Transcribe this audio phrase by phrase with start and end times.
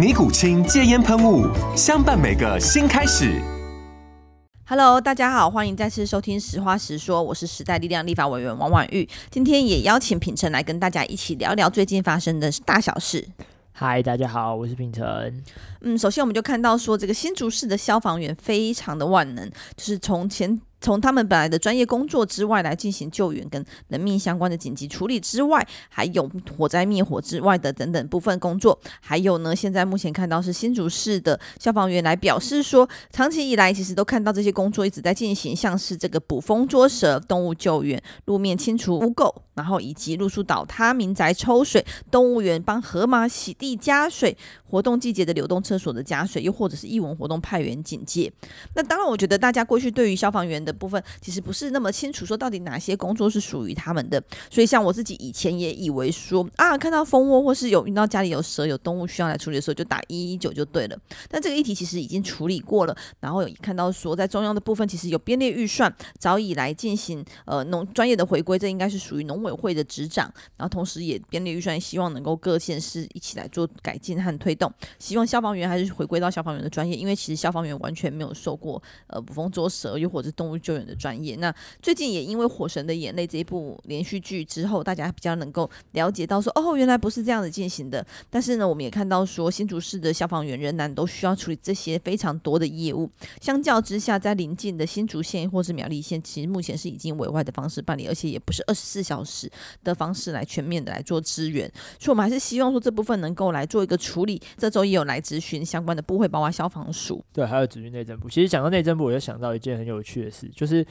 [0.00, 1.46] 尼古清戒烟喷雾，
[1.76, 3.38] 相伴每个新开始。
[4.66, 9.06] Hello，大家好，欢迎再次收听《实话实说》，我是时代力量立法委员王婉玉。
[9.30, 13.28] 今天也邀请品成来跟大家一起聊聊最近发生的大小事。
[13.72, 15.04] 嗨，大家好，我是品成。
[15.82, 19.46] 嗯，首先我们就看到说，这个新竹市的消防员非常的万能，
[19.76, 20.58] 就是从前。
[20.80, 44.34] 从他们本来的专业工作之外来进行救援跟人命相关的紧急处理之外，还有火灾灭火之外的等等部分工作，还有呢，现在目前看到是新竹市的消防员来表示说，长期以来其实都看到这些工作一直在进行，像是这个捕风捉蛇、动物救援、路面清除污垢，然后以及路树倒塌、民宅抽水、动物园帮河马洗地加水、
[44.66, 48.32] 活动季节的流动厕所的加水，又或者是艺文活动派员警戒。
[48.74, 54.22] 那当然，我觉得大家过去对于消防员的的部分其实不是那么清楚，说到底哪些工作是属于他们的。
[54.48, 60.96] 所以像我自己以前也以为说啊，看到蜂窝或是有遇到家里有蛇有动物需要来处理的时候，就打一一九就对了。
[61.28, 70.32] 但这个议题其实已经处理过了，然后有看到说在中央的部分其实有编列预算，早已来进行呃农专业的回归，这应该是属于农委会的执掌。
[70.56, 74.72] 然后同时也编列预算，希望能够各县市一起来做改进和推动。
[75.00, 80.60] 希望消防员还是回归到消防员的专业，因为其实消防员完全没有受过呃捕风捉蛇又或者动物。
[80.60, 81.50] 救援的专业，那
[81.80, 88.06] 最近也因为《火神的眼泪》这一部连续剧之后，大家比较能够了解到说，哦，原来不是这样子进行的。
[88.28, 93.10] 但是呢，我们也看到说，新竹市的消防员仍然都需要处理这些非常多的业务。
[93.40, 99.39] 相较之下，在邻近的新竹县或是苗栗县，其实目前是已经委外的方式办理，而且也不是二十四小时
[99.84, 101.70] 的方式来全面的来做支援。
[101.98, 104.40] 所以，我们还是希望说这部分能够来做一个处理。
[104.56, 108.28] 这周也有来咨询相关的部会，包括消防署，对，还有咨询内政部。
[108.28, 110.50] 其实讲到内政部，我就想到一件很有趣的事。
[110.54, 110.84] 就是，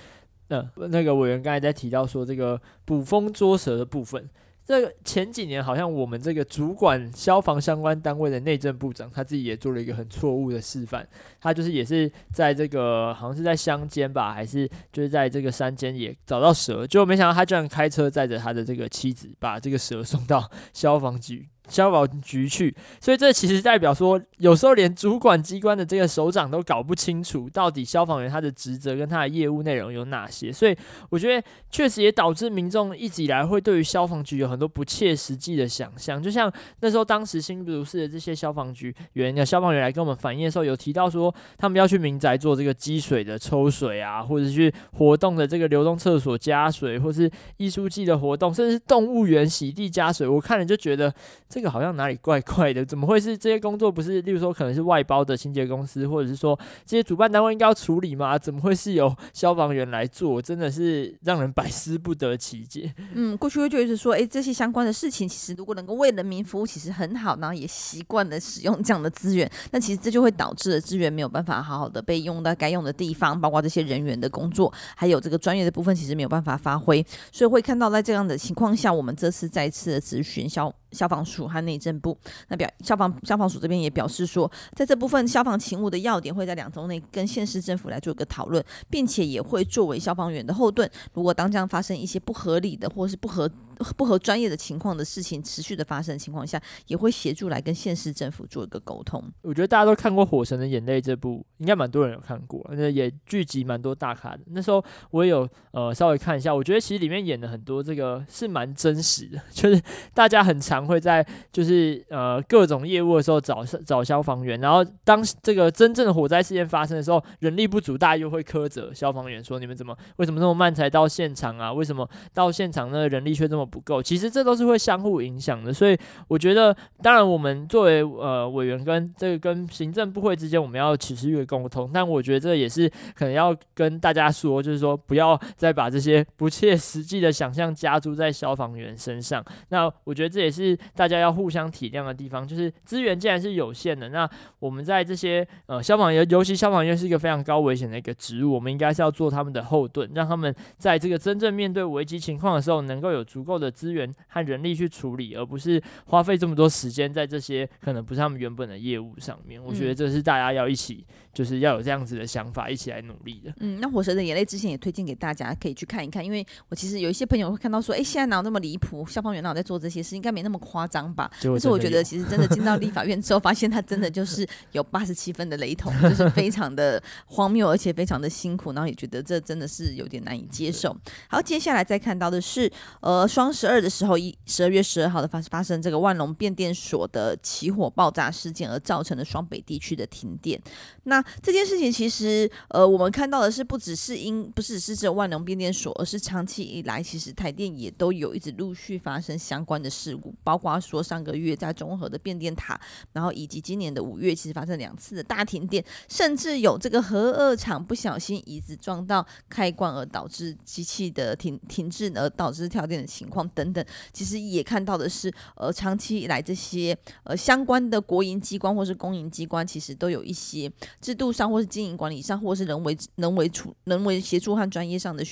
[0.48, 4.30] 呃，那个委员刚才在提到说这个捕风捉蛇的部分，
[4.70, 11.04] 这前几年好像我们这个主管消防相关单位的内政部长他自己也做了一个很错误的示范，
[11.42, 21.50] 他就是也是在这个好像是在乡间吧，还是就是在这个山间也找到蛇，结果没想到他居然开车载着他的这个妻子把这个蛇送到消防局。
[21.70, 30.52] 消防局去，所以这其实代表说，有时候连主管机关的这个首长都搞不清楚，到底消防员他的职责跟他的业务内容有哪些。
[30.52, 30.76] 所以
[31.10, 36.22] 我觉得确实也导致民众一直以来会对于消防局有很多不切实际的想象。
[36.22, 50.28] 就像那时候，当时新竹市的这些消防局员的消防员来跟我们反映的时候，有提到说，他们要去民宅做这个积水的抽水啊，或者去活动的这个流动厕所加水，或是艺术季的活动，甚至是动物园洗地加水。
[50.28, 51.14] 我看了就觉得
[51.48, 54.22] 这这个好像哪里怪怪的，怎么会是这些工作不是？
[54.22, 58.40] 例如说，可能是外包的清洁公司，或者是说这些主办单位应该要处理吗？
[58.40, 60.42] 怎么会是由消防员来做？
[60.42, 62.94] 真的是让人百思不得其解。
[63.14, 80.74] 嗯，过去会觉得说，诶，这些相关的事情，其实如果能够为人民服务，其实很好，然后也习惯了使用这样的资源，那其实这就会导致了资源没有办法好好的被用到该用的地方，包括这些人员的工作，还有这个专业的部分，其实没有办法发挥，所以会看到在这样的情况下，我们这次再次的咨询消。
[80.92, 82.18] 消防署和内政部，
[82.48, 90.90] 那表消防消防署这边也表示说，在这部分消防勤务的要点会在两周内跟县市政府来做一个讨论，并且也会作为消防员的后盾。
[91.14, 93.50] 如果当这样发生一些不合理的或是不合
[93.96, 99.24] 不合专业的情况的事情持续的发生的情况下，也会协助来跟县市政府做一个沟通。
[99.42, 104.40] 我觉得大家都看过《火神的眼泪》这部，应该蛮多人有看过，那也聚集蛮多大咖的。
[104.48, 109.82] 那时候我也有呃稍微看一下，我觉得其实里面演的很多这个是蛮真实的， 就是
[110.14, 121.72] 大家很常会在就是呃各种业务的时候找找消防员，然后当这个真正的火灾事件发生的时候，人力不足，大家又会苛责消防员说，你们怎么为什么这么慢才到现场啊？
[121.72, 124.02] 为什么到现场呢人力却这么不够？
[124.02, 125.72] 其实这都是会相互影响的。
[125.72, 131.90] 所以我觉得，当然我们作为呃委员跟这个跟行政部会之间，我们要持续沟通。
[131.94, 139.44] 但我觉得这也是可能要跟大家说，就是说不要再把这些不切实际的想象加诸在消防员身上。
[139.70, 144.28] 那我觉得这也是大家要互相体谅的地方，就是资源既然是有限的，那
[144.60, 159.62] 我们在这些呃消防员，尤其消防员是一个非常高危险的一个职务，我们应该是要做他们的后盾，让他们在这个真正面对危机情况的时候，能够有足够的资源和人力去处理，而不是花费这么多时间在这些可能不是他们原本的业务上面。
[159.64, 163.54] 我觉得这是大家要一起，就是要有这样子的想法，一起来努力的。
[163.60, 169.06] 嗯，那《火神的眼泪》之前也推荐给大家，可以去看一看，因为我其实有一些朋友会看到说，哎，现在哪有那么离谱？
[169.06, 170.16] 消防员哪有在做这些事？
[170.16, 171.30] 应该没那么夸张吧？
[171.42, 180.96] 但是我觉得，其实真的进到立法院之后，发现他真的就是有八十七分的雷同，就是非常的荒谬，而且非常的辛苦，然后也觉得这真的是有点难以接受。
[181.28, 182.72] 好，接下来再看到的是，
[183.02, 190.62] 呃，双十二的时候，一十二月十二号的发发生这个万隆变电所的起火爆炸事件，而造成了双北地区的停电。
[191.04, 202.80] 那这件事情其实，呃，我们看到的是，不只是因不是只是这万隆变电所，而是长期以来，其实台电也都有一直陆续发生相关的事故，包括说上个月在中和的变电塔，
[203.14, 220.72] 然后以及今年的五月，其实发生两次的大停电，甚至有这个核二厂不小心椅子撞到开关而导致机器的停停滞而导致跳电的情况等等，其实也看到的是，呃，长期以来这些呃相关的国营机关或是公营机关，其实都有一些
[221.02, 225.24] 制度上或是经营管理上，或是人为人为处人为协助和专业上的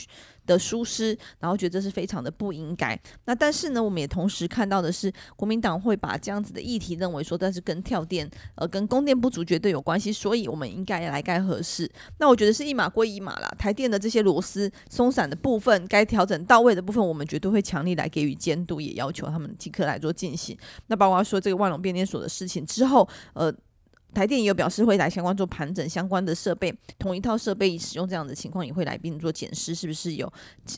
[0.48, 3.00] 的疏失，然后觉得这是非常的不应该。
[3.26, 11.88] 那但是呢，我们也同时看到的是，国民党会把这样子的议题认为说，但是跟跳电呃跟供电不足绝对有关系，所以我们应该来该核四。
[12.18, 20.58] 那我觉得是一码归一码啦，台电的这些螺丝松散的部分，该调整到位的部分，我们绝对会强力来给予监督，也要求他们即刻来做进行。
[20.88, 23.54] 那包括说这个万隆变电所的事情之后，呃。
[24.14, 30.32] 台电也有表示会来相关做盘整相关的设备，同一套设备使用这样的情况也会来并做检视，是不是有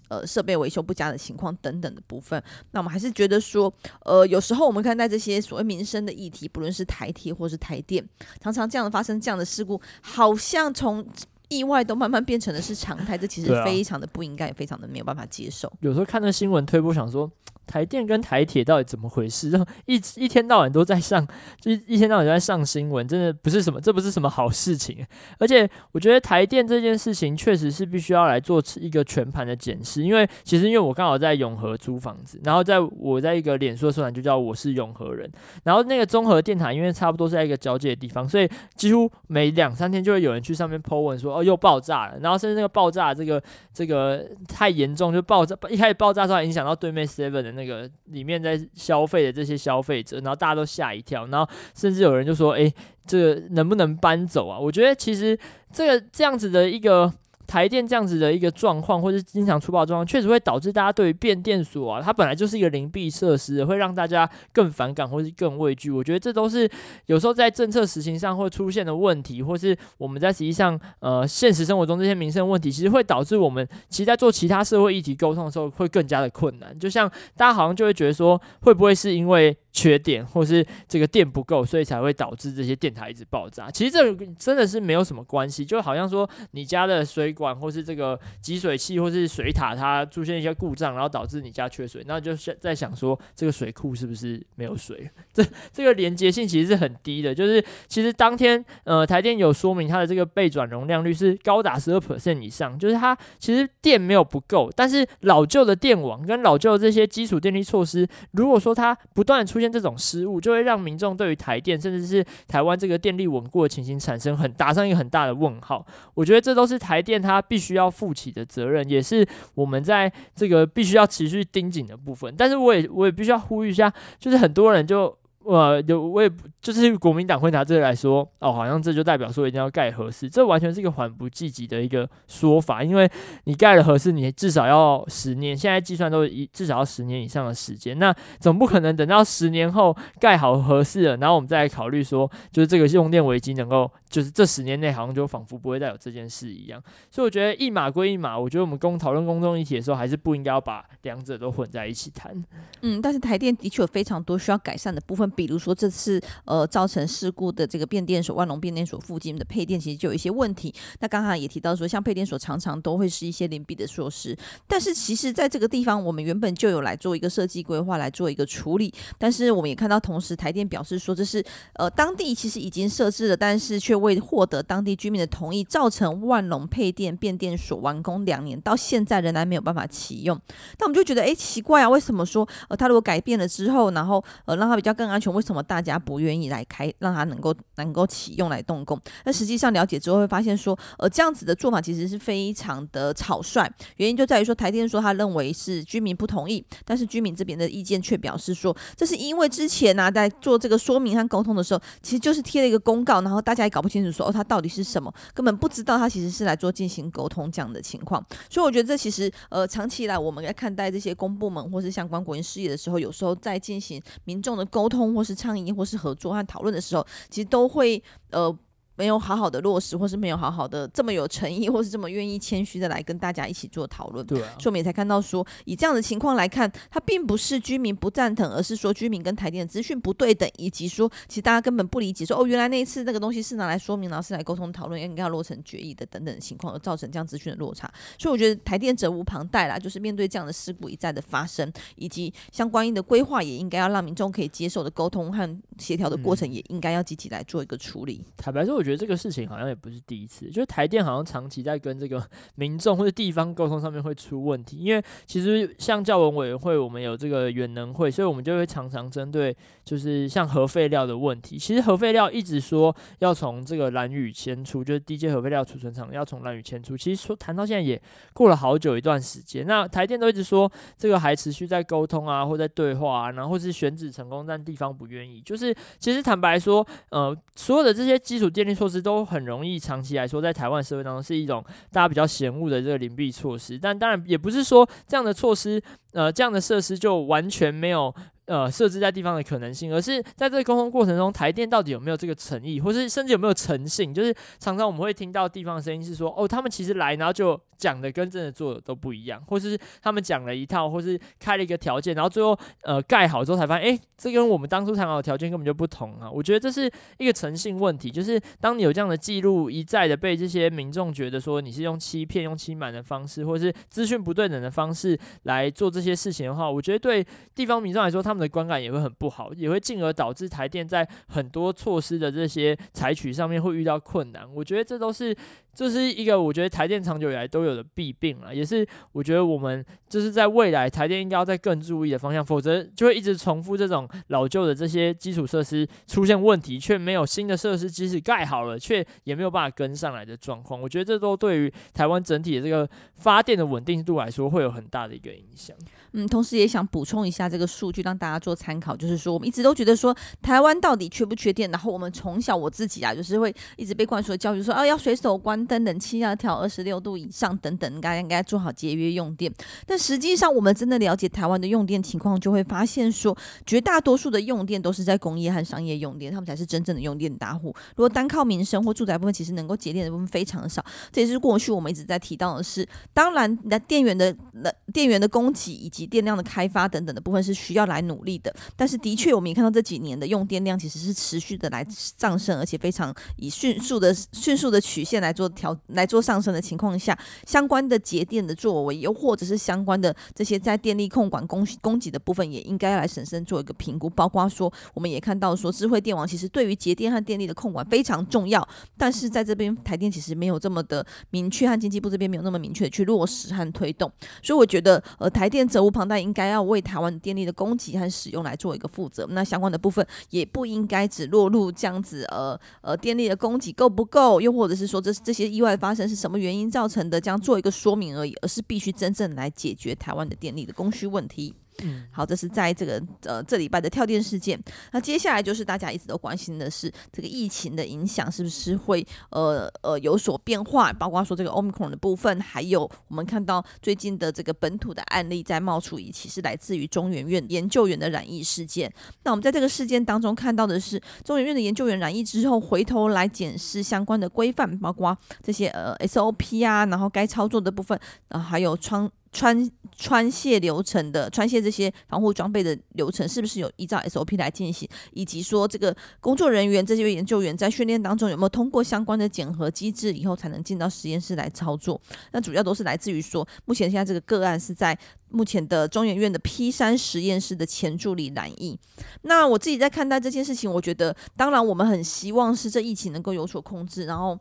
[0.10, 2.42] 呃设备维修不佳的情况等等的部分。
[2.72, 3.74] 那我们还是觉得说，
[4.04, 8.06] 呃，有时候我们看待这些所谓民生的议题，不论是台铁或是台电，
[8.42, 11.06] 常常这样的发生这样的事故，好像从
[11.50, 15.72] 意外都慢慢变成的是常态，这其实非常的不应该，也非常的没有办法接受。
[15.82, 17.30] 有时候看那新闻推播，想说。
[17.72, 19.52] 台电跟台铁到底怎么回事？
[19.52, 21.24] 然 后一一天到晚都在上，
[21.62, 25.06] 就一天到晚都在上新闻，真的不是什么，这不是什么好事情。
[25.38, 35.32] 而且我觉得台电这件事情确实是必须要来做一个全盘的检视，因为其实因为我刚好在永和租房子，然后在我在一个脸书的社团就叫我是永和人，
[35.64, 43.42] 然后那个综合电塔因为差不多是在一个交界的地方，所以几乎每两三天就会有人去上面 po 文说又爆炸了，然后甚至那个爆炸这个
[43.74, 52.74] 这个太严重，就爆炸一开始爆炸之后影响到对面 seven 的那个里面在消费的这些消费者，然后大家都吓一跳，然后甚至有人就说：“诶，
[53.06, 55.38] 这个能不能搬走啊？”我觉得其实
[55.72, 57.12] 这个这样子的一个。
[57.50, 65.90] 台电这样子的一个状况，或者是经常出爆状况，确实会导致大家对于变电所啊，它本来就是一个邻避设施，会让大家更反感或是更畏惧。
[65.90, 66.70] 我觉得这都是
[67.08, 76.78] 有时候在政策实行上会出现的问题，或是我们在实际上呃现实生活中这些民生问题，其实会导致我们其实在做其他社会议题沟通的时候会更加的困难。
[76.78, 83.70] 就像大家好像就会觉得说，会不会是因为缺电，或是这个电不够，所以才会导致这些电台一直爆炸？
[83.70, 95.10] 其实这真的是没有什么关系，就好像说你家的水管或是这个集水器或是水塔，它出现一些故障，然后导致你家缺水，那就在想说这个水库是不是没有水？
[95.32, 97.34] 这这个连接性其实是很低的。
[97.34, 115.84] 就是其实当天呃台电有说明它的这个备转容量率是高达十二 percent 以上，就是它其实电没有不够，但是老旧的电网跟老旧的这些基础电力措施，如果说它不断出出现这种失误，就会让民众对于台电甚至是台湾这个电力稳固的情形产生很打上一个很大的问号。
[116.14, 117.80] 我觉得这都是台电它必须。
[117.80, 119.26] 要负起的责任，也是
[119.56, 122.34] 我们在这个必须要持续盯紧的部分。
[122.38, 123.90] 但是，我也我也必须要呼吁一下，
[124.20, 125.19] 就是很多人就。
[125.46, 126.30] 我，有我也
[126.62, 132.84] 就是国民党会拿这个来说，哦，好像这就代表说一定要盖合适，这完全是一个缓不济急的一个说法。
[132.84, 133.10] 因为
[133.46, 146.82] 你盖了合适，你至少要十年，现在计算都一至少要十年以上的时间，那总不可能等到十年后盖好合适了，然后我们再来考虑说，就是这个用电危机能够就是这十年内好像就仿佛不会再有这件事一样。
[147.12, 152.34] 所以我觉得一码归一码，我觉得我们公讨论公众议题的时候，还是不应该要把两者都混在一起谈。
[152.82, 160.74] 嗯，但是台电的确有非常多需要改善的部分，比如说这次呃造成事故的这个变电所万隆变电所附近的配电，其实就有一些问题。
[161.00, 164.38] 那刚刚也提到说，像配电所常常都会是一些邻避的措施，
[164.68, 168.94] 但是其实在这个地方，我们原本就有来做一个设计规划，来做一个处理。
[169.18, 180.40] 但是我们也看到，同时台电表示说，这是呃当地其实已经设置了，但是却未获得当地居民的同意，造成万隆配电变电所完工两年到现在仍然没有办法启用。
[180.80, 189.00] 那我们就觉得，哎，奇怪啊，为什么说呃他如果改变了之后，然后呃让他比较更安全，为什么大家不愿意来开，让他能够能够启用来动工？
[189.26, 208.24] 那实际上了解之后会发现说，呃这样子的做法其实是非常的草率，原因就在于说台电说他认为是居民不同意，但是居民这边的意见却表示说，这是因为之前呢、在做这个说明和沟通的时候，其实就是贴了一个公告，然后大家也搞不清楚说哦他到底是什么，根本不知道他其实是来做进行沟通这样的情况。
[208.50, 218.56] 所以我觉得这其实呃长期以来我们在看待这些公部门或是相关国营事业的时候，有时候在进行民众的沟通或是倡议或是合作和讨论的时候，其实都会呃。
[219.00, 224.26] 没有好好的落实，或是没有好好的这么有诚意，或是这么愿意谦虚的来跟大家一起做讨论。
[224.26, 237.90] 对啊，所以我们也才看到说，以这样的情况来看，它并不是居民不赞同，而是说居民跟台电的资讯不对等，以及说其实大家根本不理解说，说哦，原来那一次那个东西是拿来说明，然后是来沟通讨论，应该要落成决议的等等的情况，而造成这样资讯的落差。
[238.18, 248.22] 所以我觉得台电责无旁贷啦，就是面对这样的事故一再的发生，以及相关应的规划，也应该要让民众可以接受的沟通和协调的过程，也应该要积极来做一个处理。
[248.26, 249.70] 嗯、坦白说，我觉得觉得这个事情好像。
[249.70, 252.20] 也不是第一次，就是台电好像长期在跟这个
[252.56, 254.78] 民众或者地方沟通上面会出问题。
[254.78, 259.56] 因为其实像教文委员会，我们有这个远能会，所以我们就会常常针对
[259.86, 261.56] 就是像核废料的问题。
[261.56, 266.98] 其实核废料一直说要从这个蓝屿迁出，就是低阶核废料储存厂要从蓝屿迁出。
[266.98, 268.02] 其实说谈到现在也
[268.34, 275.40] 过了好久一段时间，那台电都一直说这个还持续在沟通啊，或在对话啊，然后是选址成功，但地方不愿意。
[275.42, 279.78] 就是其实坦白说，呃，所有的这些基础电力措施都很容易。
[279.78, 285.82] 长期来说，在台湾社会当中是一种大家比较嫌恶的这个灵币措施，但当然也不是说这样的措施，
[286.14, 288.14] 呃，这样的设施就完全没有。
[288.50, 294.12] 呃，设置在地方的可能性，而是在这个沟通过程中，台电到底有没有这个诚意，或是甚至有没有诚信？
[294.12, 306.28] 就是常常我们会听到地方的声音是说，哦，他们其实来，然后就讲的跟真的做的都不一样，或是他们讲了一套，或是开了一个条件，然后最后呃盖好之后才发现，诶，这跟我们当初谈好的条件根本就不同啊！
[306.28, 318.39] 我觉得这是一个诚信问题，就是当你有这样的记录一再的被这些民众觉得说你是用欺骗、用欺瞒的方式，或是资讯不对等的方式来做这些事情的话，我觉得对地方民众来说，他们。
[318.40, 324.44] 的观感也会很不好，也会进而导致台电在很多措施的这些采取上面会遇到困难。
[324.56, 325.36] 我觉得这都是。
[325.72, 340.82] 这是一个我觉得台电长久以来都有的弊病了，也是我觉得我们就是在未来台电应该要再更注意的方向，否则就会一直重复这种老旧的这些基础设施出现问题，却没有新的设施即使盖好了，却也没有办法跟上来的状况。
[340.82, 345.78] 我觉得这都对于台湾整体的这个发电的稳定度来说会有很大的一个影响。
[346.12, 355.60] 嗯，同时也想补充一下这个数据，让大家做参考，就是说我们一直都觉得说台湾到底缺不缺电，然后我们从小我自己啊，就是会一直被灌输的教育说，哦，要随手关。
[355.70, 359.54] 灯冷气要调二十六度以上等等，应该应该做好节约用电。
[359.86, 363.38] 但实际上，我们真的了解台湾的用电情况，就会发现说，
[363.68, 367.68] 绝大多数的用电都是在工业和商业用电，他们才是真正的用电大户。
[367.96, 370.84] 如果单靠民生或住宅部分，其实能够节电的部分非常少。
[371.12, 378.52] 这也是过去我们一直在提到的是，当然，那电源的那电源的供给以及及电量的开发等等的部分是需要来努力的。
[378.76, 381.86] 但是，的确，我们也看到这几年的用电量其实是持续的来
[382.18, 385.50] 上升，而且非常以迅速的迅速的曲线来做。
[385.50, 394.10] 调来做上升的情况下，相关的节电的作为，又或者是相关的这些在电力控管供供给的部分，也应该来审慎做一个评估。
[394.10, 398.66] 包括说，我们也看到说，智慧电网其实对于节电和电力的控管非常重要，
[398.96, 404.10] 但是在这边台电其实没有这么的明确，和经济部这边没有那么明确的去落实和推动。
[404.42, 409.28] 所以我觉得，呃，台电责庞大，应该要为台湾电力的供给和使用来做一个负责。
[409.32, 415.50] 那相关的部分也不应该只落入这样子，呃呃，电力的供给够不够，又或者是说这这些。
[415.50, 417.20] 意外发生是什么原因造成的？
[417.20, 421.54] 这样做一个说明而已，而是必须真正来解决台湾的电力的供需问题。
[421.84, 424.60] 嗯，好，这是在这个呃这礼拜的跳电事件。
[424.92, 438.92] 那接下来就是大家一直都关心的是这个疫情的影响是不是会呃呃有所变化，包括说这个 Omicron 的部分，还有我们看到最近的这个本土的案例在冒出，一起是来自于中研院研究员的染疫事件。
[439.24, 449.10] 那我们在这个事件当中看到的是中研院的研究员染疫之后，回头来检视相关的规范，包括这些呃 SOP 啊，然后该操作的部分，啊、呃，还有窗。
[449.32, 454.90] 穿穿卸流程的穿卸这些防护装备的流程是不是有依照 SOP 来进行？
[455.12, 462.00] 以及说这个工作人员这些研究员在训练当中有没有通过相关的检核机制以后才能进到实验室来操作？
[462.32, 464.98] 那主要都是来自于说，目前现在这个个案是在
[465.30, 468.80] 目前的中研院的 P 三实验室的前助理染疫。
[469.22, 474.40] 那我自己在看待这件事情，我觉得当然我们很希望是这疫情能够有所控制，然后。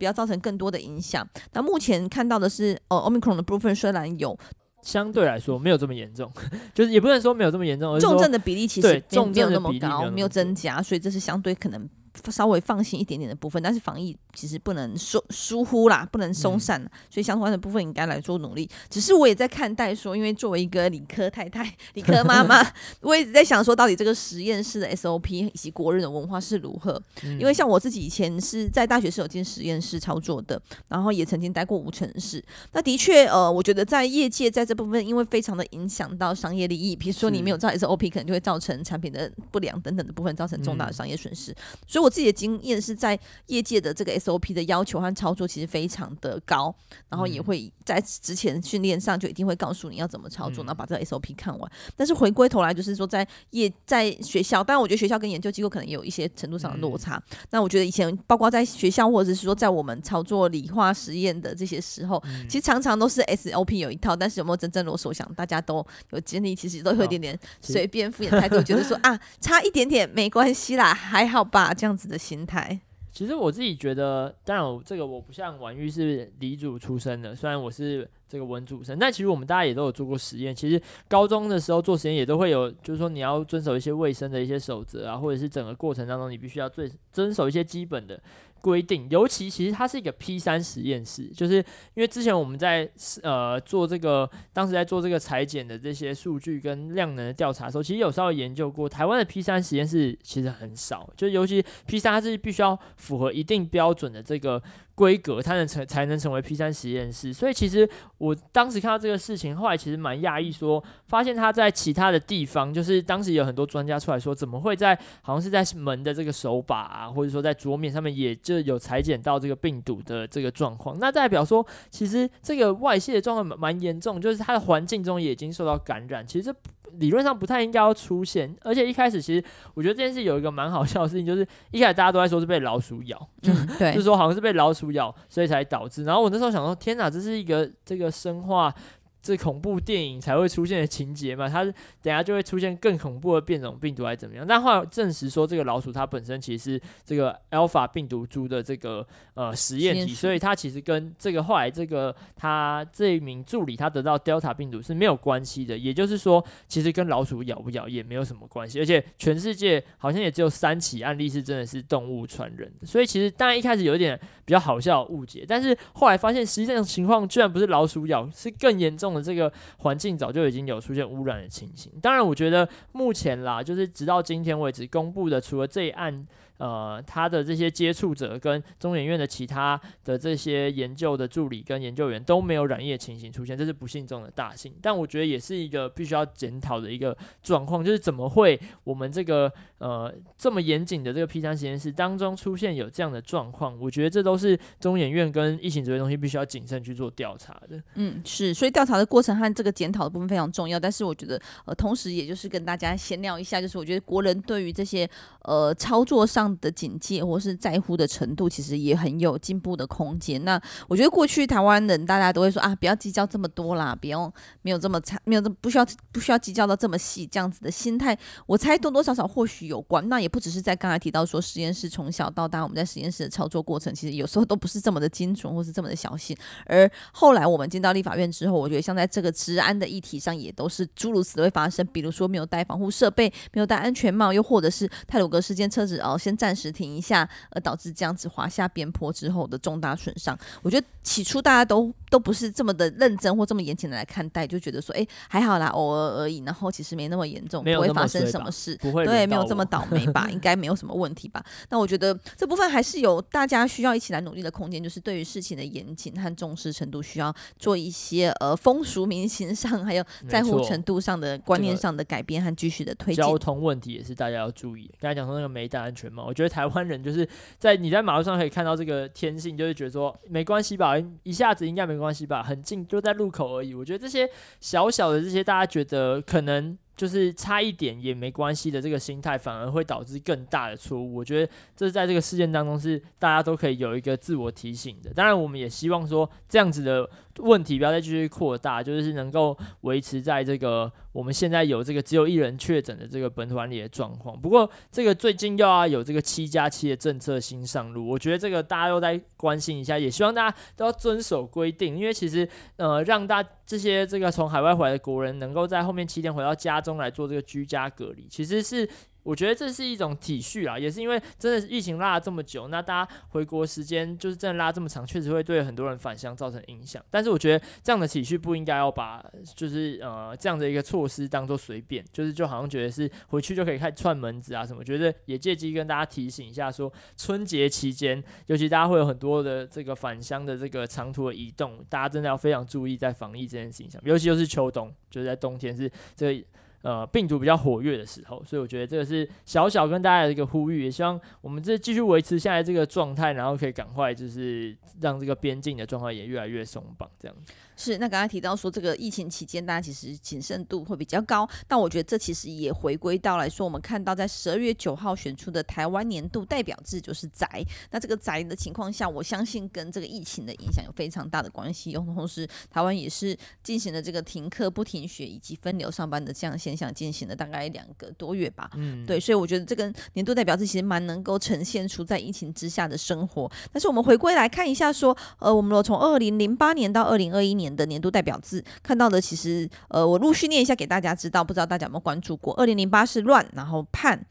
[0.00, 1.28] 不要造成更多的影响。
[1.52, 4.36] 那目前看到的是，呃，Omicron 的部分虽然有，
[4.82, 6.32] 相对来说没有这么严重，
[6.74, 11.86] 就是也不能说没有这么严重，重症的比例其实没有重症那么高，没有增加，所以这是相对可能。
[12.28, 18.68] 稍微放心一点点的部分，但是防疫其实不能疏疏忽啦，不能松散，嗯、所以相关的部分应该来做努力。
[18.88, 22.60] 只是我也在看待说，因为作为一个理科太太、 理科妈妈，
[23.00, 27.00] 我一直在想说，到底这个实验室的 SOP 以及国人的文化是如何？
[27.22, 32.44] 嗯、因为像我自己以前是在大学是有进实验室操作的，然后也曾经待过无尘室。
[32.72, 41.52] 那的确，呃，我觉得在业界在这部分，因为非常的影响到商业利益，比如说你没有照 SOP，可能就会造成产品的不良等等的部分，造成重大的商业损失。
[41.52, 42.00] 嗯、所以。
[42.00, 46.74] 我自己的经验是在业界的这个 SOP 的要求和操作其实非常的高，
[47.08, 51.72] 然后也会在之前训练上就一定会告诉你要怎么操作，然后把这个 SOP 看完。
[51.96, 57.22] 但是回归头来就是说，在业在学校，当然我觉得学校跟研究机构可能也有一些程度上的落差。
[57.50, 71.89] 那我觉得以前包括在学校或者是说在我们操作理化实验的这些时候，其实常常都是 SOP 有一套，但是有没有真正如我想，大家都有经历，其实都有一点点随便敷衍态度，觉得说啊差一点点没关系啦，还好吧这样。
[71.90, 72.78] 这样子的心态，
[73.10, 80.54] 其实我自己觉得，当然我这个我不像婉玉是理组出身的，虽然我是这个文组生，但其实我们大家也都有做过实验。
[80.54, 88.22] 其实高中的时候做实验也都会有，就是说你要遵守一些卫生的一些守则啊，或者是整个过程当中你必须要遵遵守一些基本的。
[88.60, 91.56] 规定，尤其其实它是一个 P 三实验室，就是
[91.94, 92.88] 因为之前我们在
[93.22, 104.62] 呃做这个，当时在做这个裁剪的这些数据跟量能的调查的时候，其实有稍微研究过，台湾的 P 三实验室其实很少，就尤其 P 三它是必须要符合一定标准的这个。
[105.00, 107.88] 规格，它能成才能成为 P 三实验室，所以其实
[108.18, 126.54] 我当时看到这个事情，后来其实蛮讶异，说发现他在其他的地方，就是当时有很多专家出来说，怎么会在好像是在门的这个手把啊，或者说在桌面上面，也就有裁剪到这个病毒的这个状况，那代表说，其实这个外泄的状况蛮严重，就是它的环境中也已经受到感染，其实。
[126.98, 136.04] 理论上不太应该要出现，而且一开始其实我觉得这件事有一个蛮好笑的事情，就是一开始大家都在说是被老鼠咬，嗯、对， 就是说好像是被老鼠咬，所以才导致。
[136.04, 138.74] 然后我那时候想说，天哪，这是一个这个生化。
[139.22, 144.46] 这恐怖电影才会出现的情节嘛，它等下就会出现更恐怖的变种病毒还是怎么样？
[144.46, 155.76] 但后来证实说，这个老鼠它本身其实是这个 Alpha 病毒株的这个呃实验体，所以它其实跟这个后来这个他这一名助理他得到 Delta 病毒是没有关系的。
[155.76, 158.78] 也就是说，其实跟老鼠咬不咬也没有什么关系。
[158.78, 162.86] 而且全世界好像也只有三起案例是真的是动物传人的。
[162.86, 169.09] 所以其实当然一开始有一点比较好笑误解，但是后来发现实际上情况居然不是老鼠咬，是更严重。
[169.22, 171.90] 这个环境早就已经有出现污染的情形。
[172.02, 176.26] 当然，我觉得目前啦，就是直到今天为止公布的，除了这一案。
[176.60, 184.74] 呃，他的这些接触者跟中研院的其他的这些研究的助理跟研究员都没有染疫情形出现，这是不幸中的大幸。
[184.82, 193.74] 但我觉得也是一个必须要检讨的一个状况，就是怎么会我们这个呃这么严谨的这个 P 三实验室当中出现有这样的状况？
[193.80, 197.82] 我觉得这都是中研院跟疫情这些东西必须要谨慎去做调查的。
[197.94, 200.78] 嗯，是，所以调查的过程和这个检讨的部分非常重要。
[200.78, 205.08] 但是我觉得呃，同时也就是跟大家闲聊一下，就是我觉得国人对于这些
[205.44, 206.49] 呃操作上。
[206.58, 210.44] 的警戒或是在乎的程度，其实也很有进步的空间。
[210.44, 214.32] 那我觉得过去台湾人大家都会说啊，不要计较这么多啦，不用
[214.62, 220.08] 没有这么差，没有这不需要不需要计较到这么细，这样子的心态，我猜多多少少或许有关。
[220.08, 226.36] 那也不只是在刚才提到说实验室从小到大，我们在实验室的操作过程，其实有时候都不是这么的精准，或是这么的小心。
[226.66, 231.86] 而后来我们进到立法院之后，我觉得像在这个治安的议题上，也都是诸如此类发生。
[231.92, 236.36] 比如说没有带防护设备，没有戴安全帽，又或者是泰鲁格事件车子哦先。
[236.40, 240.34] 暂时停一下，而导致这样子滑下边坡之后的重大损伤。
[240.62, 251.42] 我觉得起初大家都都不是这么的认真或这么严谨的来看待，就觉得说，哎，还好啦，偶尔而已，然后其实没那么严重，不会发生什么事，不会对，没有这么倒霉吧， 应该没有什么问题吧？
[251.68, 263.24] 那我觉得这部分还是有大家需要一起来努力的空间，就是对于事情的严谨和重视程度，需要做一些呃风俗民情上还有在乎程度上的观念上的改变和继续的推进。
[263.24, 264.90] 交通问题也是大家要注意。
[264.98, 273.74] 刚才讲说那个没戴安全帽，我觉得台湾人就是在你在马路上可以看到这个天性，就是觉得说没关系吧，一下子应该没关系吧，很近就在路口而已。
[273.74, 276.76] 我觉得这些小小的这些，大家觉得可能。
[276.96, 281.14] 就是差一点也没关系的这个心态，反而会导致更大的错误。
[281.14, 285.10] 我觉得这是在这个事件当中是大家都可以有一个自我提醒的。
[285.14, 287.08] 当然，我们也希望说这样子的
[287.40, 294.36] 问题不要再继续扩大，就是能够维持在这个我们现在有这个只有一人确诊的这个本土案例的状况。
[294.40, 306.80] 不过，这个最近又要有这个七加七的政策新上路，我觉得这个大家都在关心一下，也希望大家都要遵守规定，因为其实呃，让大这些这个从海外回来的国人能够在后面七天回到家。
[306.80, 308.88] 中来做这个居家隔离，其实是
[309.22, 317.04] 我觉得这是一种体恤啊，也是因为真的是疫情拉了这么久，那大家回国时间就是真的拉这么长，确实会对很多人返乡造成影响。
[317.10, 324.82] 但是我觉得这样的体恤不应该要把就是呃这样的一个措施当做随便，就是就好像觉得是回去就可以开串门子啊什么。
[324.82, 336.44] 觉得也借机跟大家提醒一下说，春节期间，尤其大家会有很多的这个返乡的这个长途的移动，大家真的要非常注意在防疫这件事情上，尤其就是秋冬，就是在冬天是这。
[336.82, 347.52] 呃，病毒比较活跃的时候，所以我觉得这个是小小跟大家的一个呼吁，也希望我们这继续维持下来这个状态，然后可以赶快就是让这个边境的状况也越来越松绑，这样子。
[347.82, 351.48] 是，那刚才提到说这个疫情期间，大家其实谨慎度会比较高。
[351.66, 357.64] 但我觉得这其实也回归到来说，我们看到在十二月九号选出的台湾年度代表制就是“宅”。
[357.90, 361.94] 那这个“宅”的情况下，我相信跟这个疫情的影响有非常大的关系。
[361.94, 368.70] 同时，台湾也是进行了这个停课不停学以及分流上班的这样现象，进行了大概两个多月吧。
[368.74, 373.50] 嗯，对，所以我觉得这个年度代表字其实蛮能够呈现出在疫情之下的生活。
[373.72, 377.69] 但是我们回归来看一下，说，呃，我们从二零零八年到二零二一年。
[377.74, 382.54] 的年度代表字看到的，其实呃，我陆续念一下给大家知道，不知道大家有没有关注过？
[382.54, 384.26] 二零零八是乱，然后叛、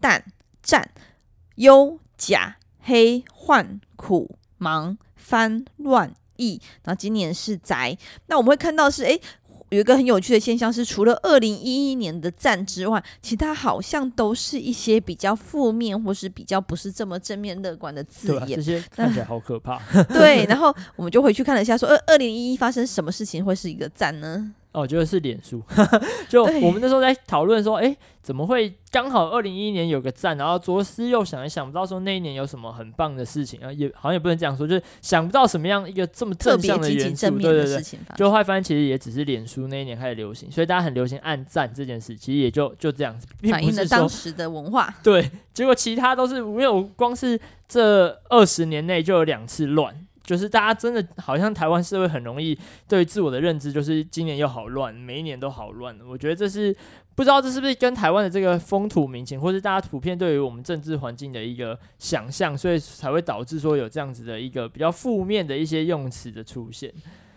[0.00, 0.24] 淡、
[0.62, 0.90] 战、
[1.56, 7.96] 忧、甲、黑、患、苦、忙、翻、乱、易，然后今年是宅。
[8.26, 9.20] 那我们会看到是诶。
[9.74, 18.38] 有一个很有趣的现象是，除了二零一一年的战之外，其他好像都是一些比较负面或是比较不是这么正面乐观的字眼。
[18.46, 19.80] 对啊，这些看起来好可怕。
[20.04, 24.52] 对，然后我们就回去看了一下说，说二二零一一发生什么事情会是一个战呢？
[24.74, 25.62] 哦，我觉得是脸书，
[26.28, 37.82] 就我们那时候在讨论说，哎，怎么会刚好二零一一年有个赞，然后左思右想也想不到说那一年有什么很棒的事情啊，也好像也不能这样说，就是想不到什么样一个这么正向的元素，对对对，
[38.16, 44.92] 就后来发现其实也只是脸书那一年开始流行，所以大家很流行按赞这件事，其实也就就这样子，反映了当时的文化。
[45.04, 49.94] 对，结果其他都是没有，光是这二十年内就有两次乱。
[50.24, 52.58] 就是大家真的好像台湾社会很容易
[52.88, 55.96] 对自我的认知就是今年又好乱，每一年都好乱。
[56.08, 56.74] 我觉得这是
[57.14, 66.92] 不知道这是不是跟台湾的这个风土民情，或是大家普遍对于我们政治环境的一个想象，所以才会导致说有这样子的一个比较负面的一些用词的出现。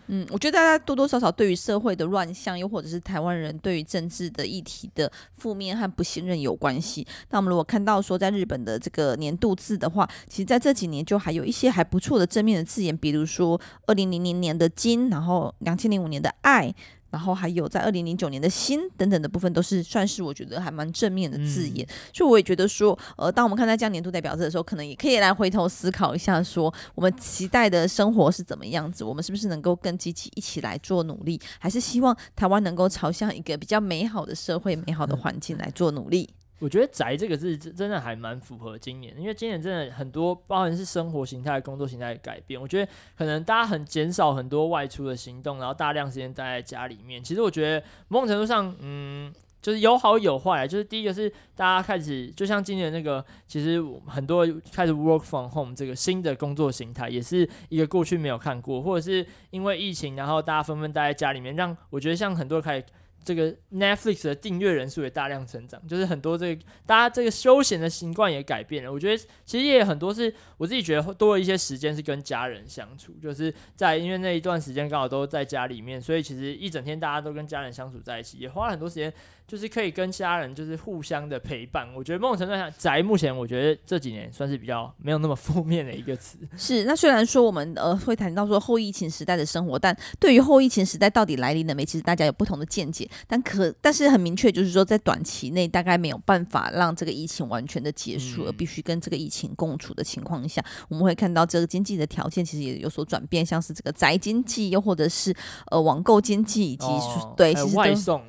[0.08, 7.06] 嗯，我觉得大家多多少少对于社会的乱象，又或者是台湾人对于政治的议题的负面和不信任有关系。
[7.30, 16.74] 那我们如果看到说，在日本的这个年度字的话，其实在这几年就还有一些还不错的正面的字眼，比如说二零零零年的金，然后两千零五年的爱。
[17.10, 36.28] 然后还有在二零零九年的新等等的部分，都是算是我觉得还蛮正面的字眼，嗯、所以我也觉得说，呃，当我们看待这样年度代表字的时候，可能也可以来回头思考一下，说我们期待的生活是怎么样子，我们是不是能够更积极一起来做努力，还是希望台湾能够朝向一个比较美好的社会、美好的环境来做努力。
[36.60, 42.60] 我觉得“宅”这个字真的还蛮符合今年，因为今年真的很多，包含是生活形态、工作形态的改变。
[42.60, 47.22] 我觉得可能大家很减少很多外出的行动，然后大量时间待在家里面。
[47.22, 50.66] 其实我觉得某种程度上，嗯，就是有好有坏。
[50.66, 62.86] 就是第一个是大家开始，就像今年那个，其实很多开始 work from home 这个新的工作形态，也是一个过去没有看过，或者是因为疫情，然后大家纷纷待在家里面，让我觉得像很多开始。
[63.24, 68.92] 这个 Netflix 的订阅人数也大量成长，就是很多这个大家这个休闲的习惯也改变了。
[68.92, 79.12] 我觉得其实也很多是我自己觉得多了一些时间是跟家人相处，就是在因为那一段时间刚好都在家里面，所以其实一整天大家都跟家人相处在一起，也花了很多时间，
[79.48, 81.88] 就是可以跟家人就是互相的陪伴。
[81.96, 86.36] 我觉得某种程度上宅目前我觉得这几年算是比较没有那么负面的一个词。
[86.56, 93.08] 是，那虽然说我们呃会谈到说后疫情时代的生活，但对于后疫情时代到底来临了没，其实大家有不同的见解。
[93.26, 105.34] 但可，但是很明确，就是说，在短期内大概没有办法让这个疫情完全的结束，而必须跟这个疫情共处的情况下，我们会看到这个经济的条件其实也有所转变，像是这个宅经济，又或者是
[105.70, 108.22] 呃网购经济，以及、哦、对，其实外送、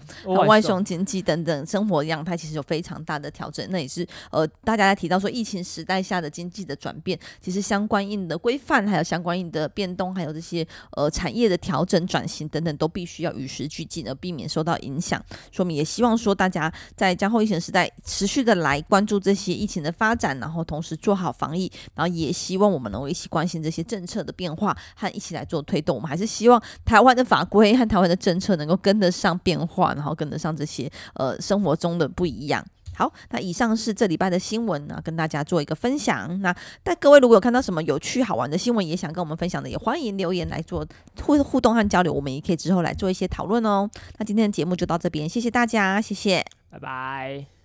[0.47, 3.65] 外送经济等等生活样态，其实有非常大的调整。
[3.71, 15.19] 那也是呃，大家在提到说疫情时代下的经济的转变，其实相关应的规范，还有相关应的变动，还有这些呃产业的调整、转型等等，都必须要与时俱进，而避免受到影响，
[15.51, 25.95] 说明也希望说大家在将后疫情时代持续的来关注这些疫情的发展，然后同时做好防疫，然后也希望我们能够一起关心这些政策的变化和一起来做推动。
[25.95, 32.65] 我们还是希望台湾的法规和台湾的政策能够跟得上变化，然后跟得上这些呃生活中的不一样。
[32.95, 36.37] 好，那以上是这礼拜的新闻呢，跟大家做一个分享。
[36.41, 40.85] 那但各位如果有看到什么有趣好玩的新闻，也想跟我们分享的，也欢迎留言来做
[41.21, 43.89] 互互动和交流，我们也可以之后来做一些讨论哦。
[44.17, 47.58] 那今天的节目就到这边，谢谢大家，谢谢，拜拜。